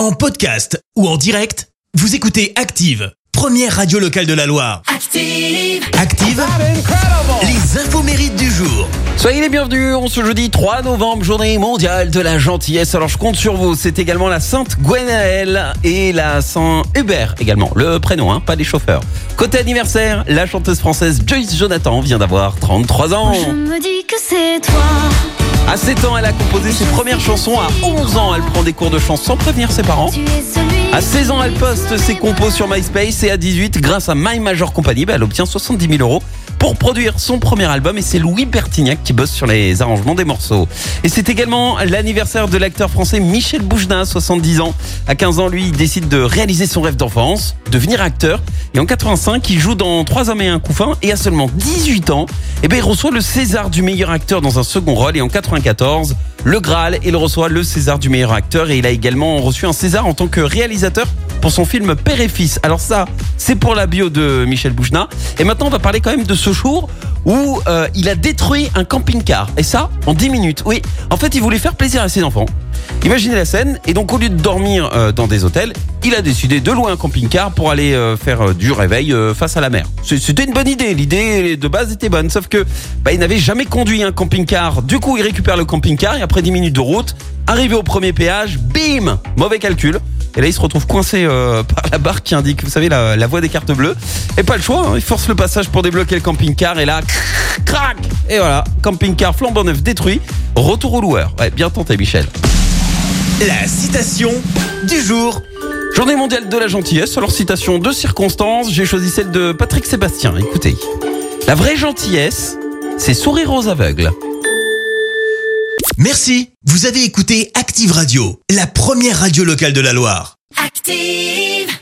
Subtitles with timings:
[0.00, 4.80] En podcast ou en direct, vous écoutez Active, première radio locale de la Loire.
[4.86, 5.84] Active.
[5.98, 6.42] Active,
[7.42, 8.88] les infos mérites du jour.
[9.18, 12.94] Soyez les bienvenus, on se jeudi 3 novembre, journée mondiale de la gentillesse.
[12.94, 17.70] Alors je compte sur vous, c'est également la Sainte Gwenaëlle et la Saint Hubert également,
[17.76, 19.02] le prénom, hein, pas les chauffeurs.
[19.36, 23.34] Côté anniversaire, la chanteuse française Joyce Jonathan vient d'avoir 33 ans.
[23.34, 25.49] Je me dis que c'est toi.
[25.70, 27.56] À 7 ans, elle a composé ses premières chansons.
[27.60, 30.10] À 11 ans, elle prend des cours de chant sans prévenir ses parents.
[30.92, 34.40] À 16 ans, elle poste ses compos sur MySpace et à 18, grâce à My
[34.40, 36.24] Major Company, bah, elle obtient 70 000 euros
[36.60, 40.26] pour produire son premier album et c'est Louis Bertignac qui bosse sur les arrangements des
[40.26, 40.68] morceaux.
[41.02, 44.74] Et c'est également l'anniversaire de l'acteur français Michel Bougelin, 70 ans.
[45.08, 48.42] À 15 ans, lui, il décide de réaliser son rêve d'enfance, devenir acteur.
[48.74, 52.10] Et en 85, il joue dans Trois hommes et un couffin et à seulement 18
[52.10, 52.26] ans,
[52.62, 55.28] eh ben, il reçoit le César du meilleur acteur dans un second rôle et en
[55.28, 59.66] 94, le Graal il reçoit le César du meilleur acteur et il a également reçu
[59.66, 61.06] un César en tant que réalisateur
[61.40, 62.60] pour son film Père et Fils.
[62.62, 65.08] Alors ça, c'est pour la bio de Michel Bougelin.
[65.38, 66.88] Et maintenant, on va parler quand même de ce jour
[67.24, 69.48] où euh, il a détruit un camping-car.
[69.56, 70.62] Et ça, en 10 minutes.
[70.66, 72.46] Oui, en fait, il voulait faire plaisir à ses enfants.
[73.04, 75.72] Imaginez la scène, et donc au lieu de dormir euh, dans des hôtels,
[76.04, 79.56] il a décidé de louer un camping-car pour aller euh, faire euh, du réveil face
[79.56, 79.86] à la mer.
[80.02, 82.66] C'était une bonne idée, l'idée de base était bonne, sauf que
[83.02, 84.82] bah, il n'avait jamais conduit un camping-car.
[84.82, 88.12] Du coup, il récupère le camping-car et après 10 minutes de route, arrivé au premier
[88.12, 89.98] péage, bim, mauvais calcul.
[90.36, 91.24] Et là, il se retrouve coincé
[91.74, 93.96] par la barre qui indique, vous savez, la, la voie des cartes bleues.
[94.36, 97.00] Et pas le choix, hein, il force le passage pour débloquer le camping-car et là,
[97.64, 97.96] crac
[98.28, 100.20] Et voilà, camping-car flambant neuf détruit.
[100.54, 101.34] Retour au loueur.
[101.38, 102.26] Ouais, bien tenté, Michel.
[103.46, 104.30] La citation
[104.84, 105.42] du jour.
[105.94, 107.16] Journée mondiale de la gentillesse.
[107.16, 110.36] Alors, citation de circonstances, j'ai choisi celle de Patrick Sébastien.
[110.36, 110.76] Écoutez.
[111.46, 112.58] La vraie gentillesse,
[112.98, 114.10] c'est sourire aux aveugles.
[115.96, 120.36] Merci, vous avez écouté Active Radio, la première radio locale de la Loire.
[120.62, 121.80] Active.